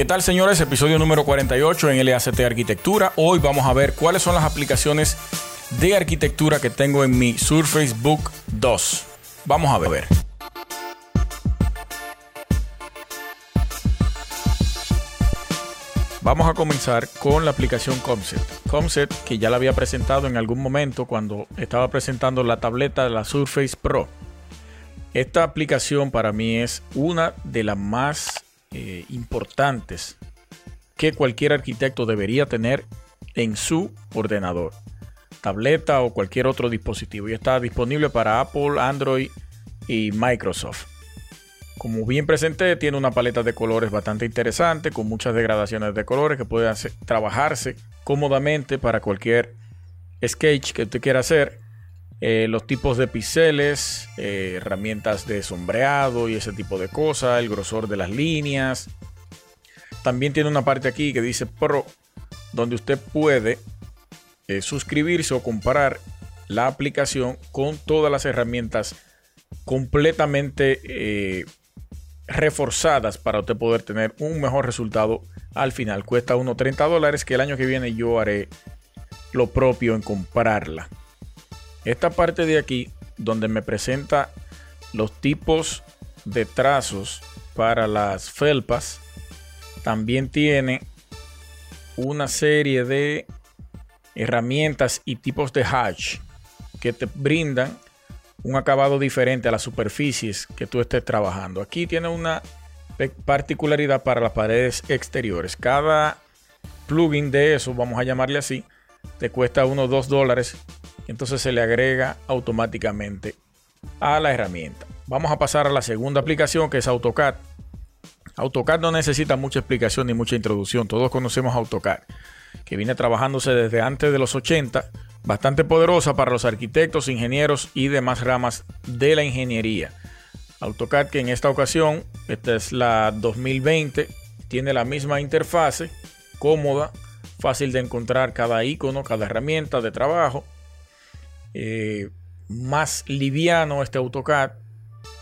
¿Qué 0.00 0.06
tal 0.06 0.22
señores? 0.22 0.58
Episodio 0.62 0.98
número 0.98 1.26
48 1.26 1.90
en 1.90 2.06
LACT 2.06 2.40
Arquitectura. 2.40 3.12
Hoy 3.16 3.38
vamos 3.38 3.66
a 3.66 3.74
ver 3.74 3.92
cuáles 3.92 4.22
son 4.22 4.34
las 4.34 4.44
aplicaciones 4.44 5.18
de 5.78 5.94
arquitectura 5.94 6.58
que 6.58 6.70
tengo 6.70 7.04
en 7.04 7.18
mi 7.18 7.36
Surface 7.36 7.94
Book 8.00 8.30
2. 8.46 9.04
Vamos 9.44 9.70
a 9.70 9.76
ver. 9.76 10.06
Vamos 16.22 16.48
a 16.48 16.54
comenzar 16.54 17.06
con 17.18 17.44
la 17.44 17.50
aplicación 17.50 17.98
Comset. 17.98 18.40
Comset 18.70 19.14
que 19.24 19.36
ya 19.36 19.50
la 19.50 19.56
había 19.56 19.74
presentado 19.74 20.26
en 20.26 20.38
algún 20.38 20.62
momento 20.62 21.04
cuando 21.04 21.46
estaba 21.58 21.88
presentando 21.88 22.42
la 22.42 22.58
tableta 22.58 23.04
de 23.04 23.10
la 23.10 23.24
Surface 23.24 23.76
Pro. 23.76 24.08
Esta 25.12 25.42
aplicación 25.42 26.10
para 26.10 26.32
mí 26.32 26.56
es 26.56 26.82
una 26.94 27.34
de 27.44 27.64
las 27.64 27.76
más 27.76 28.44
eh, 28.72 29.04
importantes 29.08 30.16
que 30.96 31.12
cualquier 31.12 31.52
arquitecto 31.52 32.06
debería 32.06 32.46
tener 32.46 32.84
en 33.34 33.56
su 33.56 33.90
ordenador, 34.14 34.72
tableta 35.40 36.00
o 36.02 36.12
cualquier 36.12 36.46
otro 36.46 36.68
dispositivo. 36.68 37.28
Y 37.28 37.32
está 37.32 37.58
disponible 37.58 38.10
para 38.10 38.40
Apple, 38.40 38.80
Android 38.80 39.30
y 39.88 40.12
Microsoft. 40.12 40.86
Como 41.78 42.04
bien 42.04 42.26
presenté, 42.26 42.76
tiene 42.76 42.98
una 42.98 43.10
paleta 43.10 43.42
de 43.42 43.54
colores 43.54 43.90
bastante 43.90 44.26
interesante, 44.26 44.90
con 44.90 45.08
muchas 45.08 45.34
degradaciones 45.34 45.94
de 45.94 46.04
colores 46.04 46.36
que 46.36 46.44
puede 46.44 46.70
trabajarse 47.06 47.74
cómodamente 48.04 48.78
para 48.78 49.00
cualquier 49.00 49.54
sketch 50.22 50.72
que 50.72 50.82
usted 50.82 51.00
quiera 51.00 51.20
hacer. 51.20 51.58
Eh, 52.22 52.48
los 52.48 52.66
tipos 52.66 52.98
de 52.98 53.08
píxeles, 53.08 54.08
eh, 54.18 54.54
herramientas 54.56 55.26
de 55.26 55.42
sombreado 55.42 56.28
y 56.28 56.34
ese 56.34 56.52
tipo 56.52 56.78
de 56.78 56.88
cosas, 56.88 57.40
el 57.40 57.48
grosor 57.48 57.88
de 57.88 57.96
las 57.96 58.10
líneas. 58.10 58.90
También 60.02 60.34
tiene 60.34 60.50
una 60.50 60.62
parte 60.64 60.88
aquí 60.88 61.14
que 61.14 61.22
dice 61.22 61.46
Pro, 61.46 61.86
donde 62.52 62.74
usted 62.74 62.98
puede 62.98 63.58
eh, 64.48 64.60
suscribirse 64.60 65.32
o 65.32 65.42
comparar 65.42 65.98
la 66.46 66.66
aplicación 66.66 67.38
con 67.52 67.78
todas 67.78 68.12
las 68.12 68.26
herramientas 68.26 68.96
completamente 69.64 71.46
reforzadas 72.26 73.18
para 73.18 73.40
usted 73.40 73.56
poder 73.56 73.82
tener 73.82 74.14
un 74.18 74.40
mejor 74.40 74.66
resultado 74.66 75.22
al 75.54 75.72
final. 75.72 76.04
Cuesta 76.04 76.36
unos 76.36 76.56
30 76.56 76.84
dólares 76.84 77.24
que 77.24 77.34
el 77.34 77.40
año 77.40 77.56
que 77.56 77.66
viene 77.66 77.94
yo 77.94 78.20
haré 78.20 78.48
lo 79.32 79.48
propio 79.48 79.94
en 79.94 80.02
comprarla. 80.02 80.88
Esta 81.84 82.10
parte 82.10 82.46
de 82.46 82.58
aquí, 82.58 82.90
donde 83.16 83.48
me 83.48 83.62
presenta 83.62 84.30
los 84.92 85.12
tipos 85.20 85.82
de 86.24 86.44
trazos 86.44 87.22
para 87.54 87.86
las 87.86 88.30
felpas, 88.30 89.00
también 89.82 90.28
tiene 90.28 90.82
una 91.96 92.28
serie 92.28 92.84
de 92.84 93.26
herramientas 94.14 95.02
y 95.04 95.16
tipos 95.16 95.52
de 95.52 95.64
hatch 95.64 96.16
que 96.80 96.92
te 96.92 97.06
brindan 97.14 97.78
un 98.42 98.56
acabado 98.56 98.98
diferente 98.98 99.48
a 99.48 99.52
las 99.52 99.62
superficies 99.62 100.46
que 100.56 100.66
tú 100.66 100.80
estés 100.80 101.04
trabajando. 101.04 101.60
Aquí 101.60 101.86
tiene 101.86 102.08
una 102.08 102.42
particularidad 103.24 104.02
para 104.02 104.20
las 104.20 104.32
paredes 104.32 104.82
exteriores. 104.88 105.56
Cada 105.56 106.18
plugin 106.86 107.30
de 107.30 107.54
eso, 107.54 107.74
vamos 107.74 107.98
a 107.98 108.04
llamarle 108.04 108.38
así, 108.38 108.64
te 109.18 109.30
cuesta 109.30 109.64
unos 109.64 109.88
2 109.90 110.08
dólares 110.08 110.56
entonces 111.10 111.42
se 111.42 111.50
le 111.50 111.60
agrega 111.60 112.16
automáticamente 112.28 113.34
a 113.98 114.20
la 114.20 114.32
herramienta. 114.32 114.86
Vamos 115.08 115.32
a 115.32 115.38
pasar 115.38 115.66
a 115.66 115.70
la 115.70 115.82
segunda 115.82 116.20
aplicación 116.20 116.70
que 116.70 116.78
es 116.78 116.86
AutoCAD. 116.86 117.34
AutoCAD 118.36 118.78
no 118.78 118.92
necesita 118.92 119.34
mucha 119.34 119.58
explicación 119.58 120.06
ni 120.06 120.14
mucha 120.14 120.36
introducción. 120.36 120.86
Todos 120.86 121.10
conocemos 121.10 121.56
AutoCAD, 121.56 122.00
que 122.64 122.76
viene 122.76 122.94
trabajándose 122.94 123.50
desde 123.50 123.80
antes 123.80 124.12
de 124.12 124.20
los 124.20 124.36
80, 124.36 124.88
bastante 125.24 125.64
poderosa 125.64 126.14
para 126.14 126.30
los 126.30 126.44
arquitectos, 126.44 127.08
ingenieros 127.08 127.70
y 127.74 127.88
demás 127.88 128.22
ramas 128.22 128.64
de 128.86 129.16
la 129.16 129.24
ingeniería. 129.24 129.92
AutoCAD 130.60 131.08
que 131.08 131.18
en 131.18 131.28
esta 131.28 131.50
ocasión, 131.50 132.04
esta 132.28 132.54
es 132.54 132.70
la 132.70 133.10
2020, 133.10 134.06
tiene 134.46 134.72
la 134.72 134.84
misma 134.84 135.20
interfase, 135.20 135.90
cómoda, 136.38 136.92
fácil 137.40 137.72
de 137.72 137.80
encontrar 137.80 138.32
cada 138.32 138.62
icono, 138.62 139.02
cada 139.02 139.26
herramienta 139.26 139.80
de 139.80 139.90
trabajo 139.90 140.44
eh, 141.54 142.10
más 142.48 143.04
liviano 143.06 143.82
este 143.82 143.98
AutoCAD, 143.98 144.52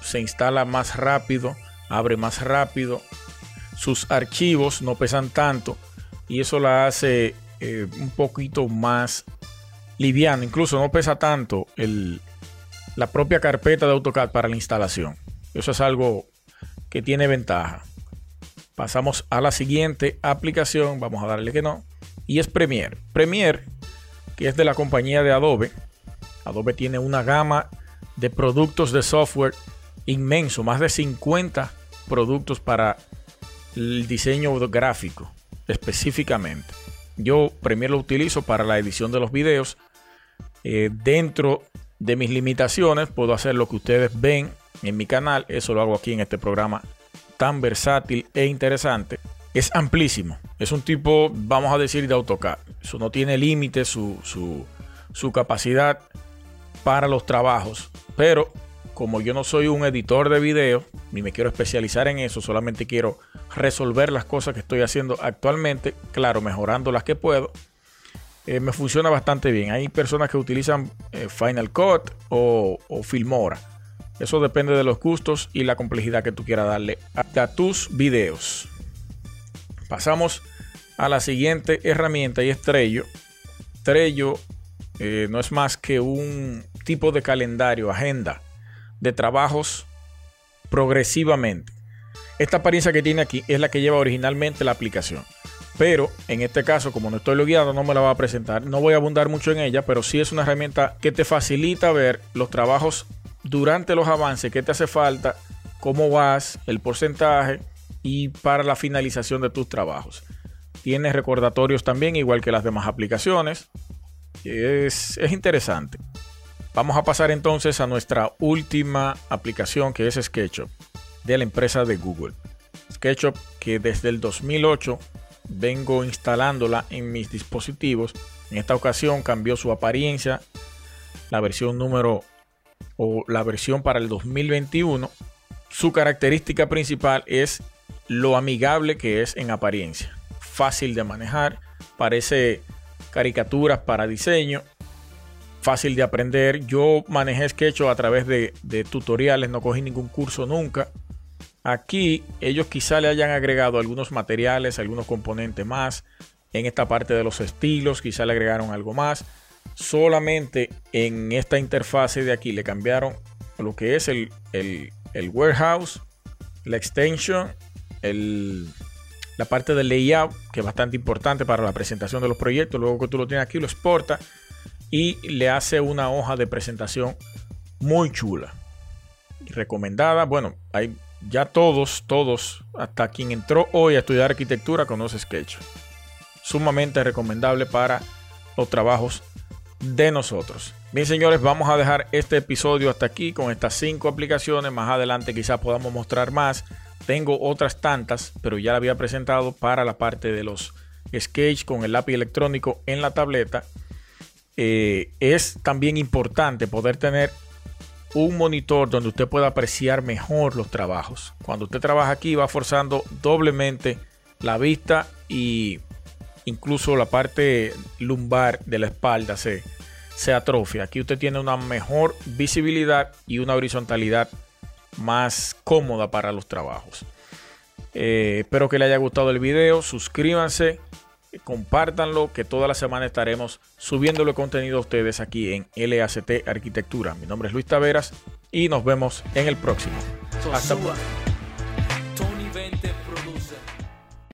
se 0.01 0.21
instala 0.21 0.65
más 0.65 0.97
rápido, 0.97 1.57
abre 1.89 2.17
más 2.17 2.43
rápido, 2.43 3.03
sus 3.77 4.11
archivos 4.11 4.83
no 4.83 4.97
pesan 4.97 5.31
tanto 5.31 5.77
y 6.29 6.41
eso 6.41 6.59
la 6.59 6.87
hace 6.87 7.35
eh, 7.61 7.87
un 7.99 8.11
poquito 8.11 8.69
más 8.69 9.25
liviano, 9.99 10.43
incluso 10.43 10.79
no 10.79 10.91
pesa 10.91 11.17
tanto 11.17 11.67
el, 11.77 12.21
la 12.97 13.09
propia 13.09 13.41
carpeta 13.41 13.87
de 13.87 13.93
AutoCAD 13.93 14.31
para 14.31 14.49
la 14.49 14.57
instalación. 14.57 15.17
Eso 15.55 15.71
es 15.71 15.81
algo 15.81 16.27
que 16.89 17.03
tiene 17.03 17.27
ventaja. 17.27 17.83
Pasamos 18.75 19.27
a 19.31 19.41
la 19.41 19.51
siguiente 19.51 20.19
aplicación, 20.23 21.01
vamos 21.01 21.23
a 21.23 21.27
darle 21.27 21.53
que 21.53 21.63
no, 21.63 21.85
y 22.27 22.39
es 22.39 22.47
Premiere. 22.47 22.97
Premiere, 23.13 23.65
que 24.37 24.49
es 24.49 24.57
de 24.57 24.65
la 24.65 24.75
compañía 24.75 25.23
de 25.23 25.33
Adobe, 25.33 25.73
Adobe 26.49 26.75
tiene 26.75 26.99
una 26.99 27.23
gama 27.23 27.69
de 28.17 28.31
productos 28.31 28.93
de 28.93 29.03
software 29.03 29.55
inmenso, 30.07 30.63
más 30.63 30.81
de 30.81 30.89
50 30.89 31.71
productos 32.09 32.61
para 32.61 32.97
el 33.77 34.07
diseño 34.07 34.59
gráfico 34.69 35.31
específicamente. 35.69 36.69
Yo 37.17 37.53
Premiere 37.63 37.93
lo 37.93 37.99
utilizo 37.99 38.43
para 38.43 38.65
la 38.65 38.79
edición 38.79 39.13
de 39.13 39.21
los 39.21 39.31
videos. 39.31 39.77
Eh, 40.65 40.91
dentro 40.91 41.63
de 41.99 42.17
mis 42.17 42.31
limitaciones 42.31 43.09
puedo 43.09 43.35
hacer 43.35 43.55
lo 43.55 43.69
que 43.69 43.77
ustedes 43.77 44.21
ven 44.21 44.51
en 44.83 44.97
mi 44.97 45.07
canal. 45.07 45.45
Eso 45.49 45.75
lo 45.75 45.83
hago 45.83 45.95
aquí 45.95 46.13
en 46.13 46.21
este 46.21 46.39
programa 46.39 46.83
tan 47.37 47.61
versátil 47.61 48.27
e 48.35 48.47
interesante. 48.47 49.19
Es 49.55 49.71
amplísimo. 49.75 50.39
Es 50.59 50.73
un 50.73 50.83
tipo, 50.83 51.31
vamos 51.33 51.73
a 51.73 51.79
decir, 51.79 52.07
de 52.09 52.15
AutoCAD. 52.15 52.59
Eso 52.83 52.99
no 52.99 53.11
tiene 53.11 53.37
límite 53.37 53.85
su, 53.85 54.19
su, 54.23 54.65
su 55.13 55.33
capacidad 55.33 56.01
para 56.85 57.09
los 57.09 57.27
trabajos, 57.27 57.91
pero 58.17 58.53
como 58.95 59.21
yo 59.21 59.33
no 59.33 59.45
soy 59.45 59.69
un 59.69 59.85
editor 59.85 60.29
de 60.29 60.41
video, 60.41 60.83
ni 61.13 61.23
me 61.23 61.31
quiero 61.31 61.51
especializar 61.51 62.09
en 62.09 62.19
eso, 62.19 62.41
solamente 62.41 62.87
quiero 62.87 63.19
resolver 63.55 64.11
las 64.11 64.25
cosas 64.25 64.55
que 64.55 64.61
estoy 64.61 64.81
haciendo 64.81 65.17
actualmente, 65.23 65.95
claro, 66.11 66.41
mejorando 66.41 66.91
las 66.91 67.05
que 67.05 67.15
puedo, 67.15 67.53
eh, 68.49 68.61
me 68.61 68.73
funciona 68.73 69.09
bastante 69.09 69.53
bien. 69.53 69.71
Hay 69.71 69.89
personas 69.89 70.31
que 70.31 70.37
utilizan 70.37 70.91
eh, 71.13 71.29
Final 71.29 71.71
Cut 71.71 72.11
o, 72.29 72.79
Filmora. 73.05 73.61
Eso 74.19 74.41
depende 74.41 74.75
de 74.75 74.83
los 74.83 74.99
gustos 74.99 75.49
y 75.53 75.63
la 75.63 75.77
complejidad 75.77 76.25
que 76.25 76.33
tú 76.33 76.45
quieras 76.45 76.67
darle 76.67 76.99
a 77.15 77.47
tus 77.47 77.97
videos. 77.97 78.69
Pasamos 79.89 80.43
a 80.97 81.09
la 81.09 81.21
siguiente 81.21 81.81
herramienta 81.89 82.43
y 82.43 82.51
es 82.51 82.61
Trello. 82.61 83.05
Trello 83.85 84.41
eh, 84.99 85.29
no 85.31 85.41
es 85.41 85.53
más 85.53 85.77
que 85.77 86.01
un 86.01 86.65
tipo 86.85 87.13
de 87.13 87.23
calendario, 87.23 87.91
agenda 87.91 88.41
de 89.01 89.13
trabajos 89.13 89.87
progresivamente. 90.71 91.73
Esta 92.39 92.59
apariencia 92.59 92.93
que 92.93 93.03
tiene 93.03 93.23
aquí 93.23 93.45
es 93.49 93.61
la 93.61 93.69
que 93.69 93.81
lleva 93.81 93.97
originalmente 93.97 94.65
la 94.65 94.73
aplicación. 94.73 95.25
Pero 95.77 96.11
en 96.27 96.43
este 96.43 96.65
caso, 96.65 96.93
como 96.93 97.11
no 97.11 97.19
estoy 97.19 97.37
logueado, 97.37 97.73
no 97.73 97.85
me 97.85 97.95
la 97.95 98.01
va 98.01 98.11
a 98.11 98.17
presentar. 98.17 98.67
No 98.67 98.81
voy 98.81 98.95
a 98.95 98.97
abundar 98.97 99.29
mucho 99.29 99.53
en 99.53 99.59
ella, 99.59 99.83
pero 99.83 100.03
sí 100.03 100.21
es 100.21 100.33
una 100.33 100.43
herramienta 100.43 100.97
que 101.01 101.13
te 101.13 101.25
facilita 101.25 101.93
ver 101.93 102.21
los 102.35 102.51
trabajos 102.51 103.07
durante 103.45 103.95
los 103.95 104.09
avances, 104.09 104.53
qué 104.53 104.63
te 104.63 104.73
hace 104.73 104.89
falta, 104.89 105.37
cómo 105.81 106.11
vas, 106.11 106.59
el 106.67 106.81
porcentaje 106.81 107.61
y 108.03 108.29
para 108.29 108.65
la 108.65 108.75
finalización 108.75 109.41
de 109.41 109.51
tus 109.51 109.69
trabajos. 109.69 110.25
Tiene 110.83 111.13
recordatorios 111.13 111.85
también, 111.85 112.17
igual 112.17 112.41
que 112.41 112.53
las 112.53 112.65
demás 112.65 112.87
aplicaciones. 112.87 113.69
Es, 114.45 115.19
interesante. 115.31 115.99
Vamos 116.75 116.97
a 116.97 117.03
pasar 117.03 117.31
entonces 117.31 117.81
a 117.81 117.87
nuestra 117.87 118.33
última 118.39 119.17
aplicación 119.29 119.93
que 119.93 120.07
es 120.07 120.15
SketchUp 120.15 120.71
de 121.25 121.39
la 121.39 121.45
empresa 121.45 121.85
de 121.85 121.97
Google. 121.97 122.35
SketchUp 122.93 123.37
que 123.59 123.79
desde 123.79 124.09
el 124.09 124.21
2008 124.21 124.99
vengo 125.49 126.05
instalándola 126.05 126.85
en 126.91 127.11
mis 127.11 127.31
dispositivos. 127.31 128.13
En 128.51 128.59
esta 128.59 128.75
ocasión 128.75 129.23
cambió 129.23 129.57
su 129.57 129.73
apariencia. 129.73 130.41
La 131.31 131.41
versión 131.41 131.79
número 131.79 132.23
o 132.97 133.25
la 133.29 133.43
versión 133.43 133.83
para 133.83 133.99
el 133.99 134.09
2021. 134.09 135.11
Su 135.69 135.93
característica 135.93 136.69
principal 136.69 137.25
es 137.27 137.63
lo 138.07 138.37
amigable 138.37 138.97
que 138.97 139.23
es 139.23 139.37
en 139.37 139.51
apariencia. 139.51 140.17
Fácil 140.41 140.95
de 140.95 141.05
manejar. 141.05 141.61
Parece 141.97 142.63
caricaturas 143.11 143.81
para 143.81 144.07
diseño, 144.07 144.63
fácil 145.61 145.95
de 145.95 146.03
aprender. 146.03 146.67
Yo 146.67 147.05
manejé 147.09 147.49
Sketch 147.49 147.83
a 147.83 147.95
través 147.95 148.27
de, 148.27 148.53
tutoriales, 148.91 149.51
no 149.51 149.61
cogí 149.61 149.83
ningún 149.83 150.09
curso 150.09 150.47
nunca. 150.47 150.91
Aquí 151.63 152.25
ellos 152.41 152.67
quizá 152.67 153.01
le 153.01 153.09
hayan 153.09 153.31
agregado 153.31 153.79
algunos 153.79 154.13
materiales, 154.13 154.79
algunos 154.79 155.07
componentes 155.07 155.67
más. 155.67 156.05
En 156.53 156.65
esta 156.65 156.89
parte 156.89 157.15
de 157.15 157.25
los 157.25 157.41
estilos 157.41 158.01
quizá 158.01 158.25
le 158.25 158.33
agregaron 158.33 158.71
algo 158.71 158.95
más. 158.95 159.25
Solamente 159.75 160.71
en 160.93 161.33
esta 161.33 161.59
interfase 161.59 162.25
de 162.25 162.33
aquí 162.33 162.53
le 162.53 162.65
cambiaron 162.65 163.15
lo 163.59 163.77
que 163.77 163.97
es 163.97 164.09
el, 164.09 164.31
el, 164.53 164.93
el 165.13 165.31
warehouse, 165.31 166.01
la 166.65 166.77
extension, 166.77 167.53
el, 168.03 168.69
la 169.39 169.45
parte 169.45 169.75
del 169.75 169.89
layout, 169.89 170.33
que 170.53 170.61
es 170.61 170.67
bastante 170.67 170.97
importante 170.97 171.47
para 171.47 171.63
la 171.63 171.73
presentación 171.73 172.21
de 172.21 172.29
los 172.29 172.37
proyectos. 172.37 172.79
Luego 172.81 172.99
que 172.99 173.09
tú 173.09 173.17
lo 173.17 173.27
tienes 173.27 173.47
aquí, 173.47 173.59
lo 173.59 173.67
exporta 173.67 174.19
y 174.91 175.15
le 175.29 175.49
hace 175.49 175.81
una 175.81 176.11
hoja 176.11 176.37
de 176.37 176.47
presentación 176.47 177.17
muy 177.79 178.11
chula. 178.11 178.53
Recomendada. 179.47 180.25
Bueno, 180.25 180.57
hay 180.73 180.95
ya 181.31 181.47
todos, 181.47 182.05
todos, 182.07 182.65
hasta 182.77 183.09
quien 183.09 183.31
entró 183.33 183.69
hoy 183.73 183.95
a 183.95 184.01
estudiar 184.01 184.31
arquitectura 184.31 184.87
conoce 184.87 185.19
Sketch. 185.19 185.57
Sumamente 186.43 187.03
recomendable 187.05 187.65
para 187.65 188.03
los 188.57 188.69
trabajos 188.69 189.23
de 189.81 190.11
nosotros. 190.11 190.75
Bien, 190.91 191.07
señores, 191.07 191.41
vamos 191.41 191.69
a 191.69 191.77
dejar 191.77 192.09
este 192.11 192.39
episodio 192.39 192.91
hasta 192.91 193.07
aquí 193.07 193.33
con 193.33 193.53
estas 193.53 193.75
cinco 193.75 194.09
aplicaciones. 194.09 194.73
Más 194.73 194.91
adelante 194.91 195.33
quizás 195.33 195.61
podamos 195.61 195.93
mostrar 195.93 196.33
más. 196.33 196.65
Tengo 197.07 197.41
otras 197.41 197.81
tantas, 197.81 198.33
pero 198.43 198.59
ya 198.59 198.73
la 198.73 198.79
había 198.79 198.97
presentado 198.97 199.53
para 199.53 199.85
la 199.85 199.99
parte 199.99 200.33
de 200.33 200.45
los 200.45 200.75
sketch 201.17 201.65
con 201.65 201.85
el 201.85 201.93
lápiz 201.93 202.15
electrónico 202.15 202.83
en 202.87 203.01
la 203.01 203.13
tableta. 203.13 203.65
Eh, 204.57 205.13
es 205.21 205.59
también 205.63 205.97
importante 205.97 206.67
poder 206.67 206.97
tener 206.97 207.31
un 208.15 208.37
monitor 208.37 208.89
donde 208.91 209.11
usted 209.11 209.29
pueda 209.29 209.49
apreciar 209.49 210.03
mejor 210.03 210.57
los 210.57 210.71
trabajos. 210.71 211.35
Cuando 211.45 211.67
usted 211.67 211.81
trabaja 211.81 212.11
aquí 212.11 212.35
va 212.35 212.49
forzando 212.49 213.05
doblemente 213.23 213.99
la 214.41 214.59
vista 214.59 215.07
y 215.29 215.81
incluso 216.45 216.97
la 216.97 217.07
parte 217.07 217.73
lumbar 217.99 218.61
de 218.65 218.79
la 218.79 218.87
espalda 218.87 219.37
se, 219.37 219.63
se 220.17 220.33
atrofia. 220.33 220.85
Aquí 220.85 221.01
usted 221.01 221.19
tiene 221.19 221.39
una 221.39 221.57
mejor 221.57 222.17
visibilidad 222.27 223.13
y 223.27 223.39
una 223.39 223.55
horizontalidad 223.55 224.29
más 224.99 225.57
cómoda 225.65 226.11
para 226.11 226.33
los 226.33 226.47
trabajos. 226.47 227.05
Eh, 227.95 228.41
espero 228.41 228.69
que 228.69 228.79
le 228.79 228.85
haya 228.85 228.97
gustado 228.97 229.31
el 229.31 229.39
video. 229.39 229.83
Suscríbanse, 229.83 230.79
compártanlo, 231.45 232.33
que 232.33 232.45
toda 232.45 232.69
la 232.69 232.75
semana 232.75 233.07
estaremos 233.07 233.61
subiéndole 233.77 234.35
contenido 234.35 234.79
a 234.79 234.81
ustedes 234.81 235.21
aquí 235.21 235.53
en 235.53 235.67
LACT 235.75 236.47
Arquitectura. 236.47 237.15
Mi 237.15 237.27
nombre 237.27 237.49
es 237.49 237.55
Luis 237.55 237.67
Taveras 237.67 238.13
y 238.53 238.69
nos 238.69 238.85
vemos 238.85 239.25
en 239.35 239.49
el 239.49 239.57
próximo. 239.57 239.97
Hasta 240.53 240.75
luego. 240.75 240.95